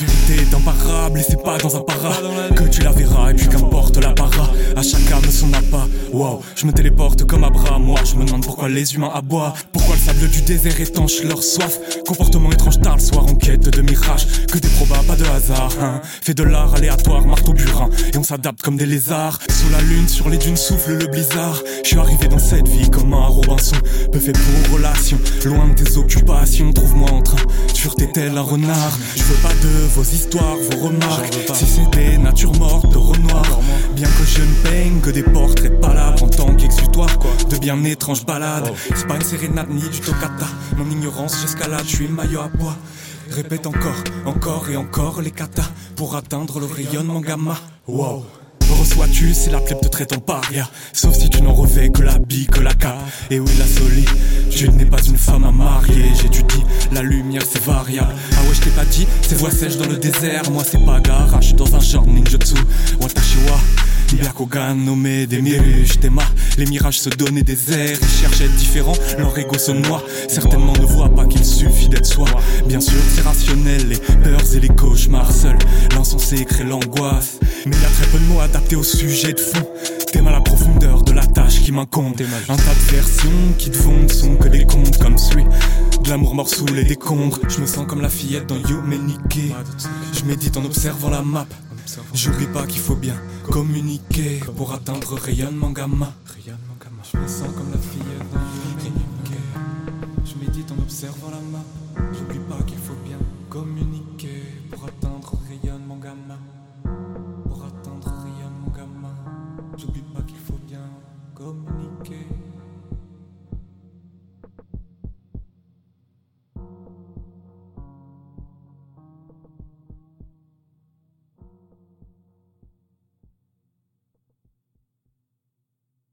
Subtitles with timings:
[0.00, 2.12] Vérité est imparable et c'est pas dans un para
[2.54, 3.48] que tu la verras et puis.
[5.08, 5.88] À chaque âme son appât.
[6.12, 7.84] Wow, je me téléporte comme Abraham.
[7.84, 9.54] Moi, je me demande pourquoi les humains aboient.
[9.72, 11.78] Pourquoi le sable du désert étanche leur soif?
[12.06, 14.26] Comportement étrange tard le soir en quête de mirages.
[14.50, 15.72] Que des probas, pas de hasard.
[15.80, 16.00] Hein.
[16.22, 17.88] Fait de l'art aléatoire, marteau burin.
[18.12, 19.38] Et on s'adapte comme des lézards.
[19.48, 21.62] Sous la lune, sur les dunes souffle le blizzard.
[21.84, 23.76] Je suis arrivé dans cette vie comme un Robinson.
[24.12, 25.18] Peu fait pour relation.
[25.44, 27.38] Loin de tes occupations, trouve-moi en train.
[27.72, 28.98] Sûreté tel un renard?
[29.16, 31.38] Je veux pas de vos histoires, vos remarques.
[31.54, 32.97] Si c'était nature morte de
[37.48, 38.72] de bien étranges balades.
[38.94, 40.46] C'est pas une sérénade ni du toccata.
[40.76, 42.76] Mon ignorance, j'escalade, je suis le maillot à poids.
[43.30, 47.56] Répète encore, encore et encore les katas pour atteindre le rayonnement gamma.
[47.86, 48.24] Wow.
[48.70, 52.18] Reçois-tu si la plèbe te traite en paria Sauf si tu n'en revêts que la
[52.18, 52.98] bille, que la cape
[53.30, 54.08] Et oui la solide,
[54.50, 58.60] je n'ai pas une femme à marier J'étudie, la lumière c'est variable Ah ouais je
[58.60, 61.80] t'ai pas dit, c'est voix sèche dans le désert Moi c'est pas garage, dans un
[61.80, 62.54] genre ninjutsu
[64.20, 66.10] Byakugan nommé des miruches, des
[66.56, 70.02] Les mirages se donnaient des airs, ils cherchent à être différents, leur ego se noie.
[70.28, 72.28] Certainement ne voient pas qu'il suffit d'être soi.
[72.66, 75.58] Bien sûr, c'est rationnel, les peurs et les cauchemars seuls.
[75.94, 77.38] L'insensé crée l'angoisse.
[77.66, 79.66] Mais il y a très peu de mots adaptés au sujet de fond.
[80.12, 82.14] T'es mal à la profondeur de la tâche qui m'incombe.
[82.48, 86.34] Un tas de versions qui te font sont que des contes comme celui de l'amour
[86.34, 87.38] mort sous les décombres.
[87.48, 89.52] Je me sens comme la fillette dans Niké.
[90.14, 91.46] Je médite en observant la map.
[92.12, 93.16] J'oublie pas qu'il faut bien
[93.50, 96.12] communiquer pour atteindre rayonnement gamma.
[97.10, 98.40] Je me sens comme la fillette dans.
[100.24, 101.64] Je médite en observant la map.
[102.12, 103.16] J'oublie pas qu'il faut bien
[103.48, 106.38] communiquer pour atteindre rayonnement gamma.
[107.44, 109.14] Pour atteindre rayonnement gamma.
[109.78, 110.84] J'oublie pas qu'il faut bien
[111.34, 111.77] communiquer.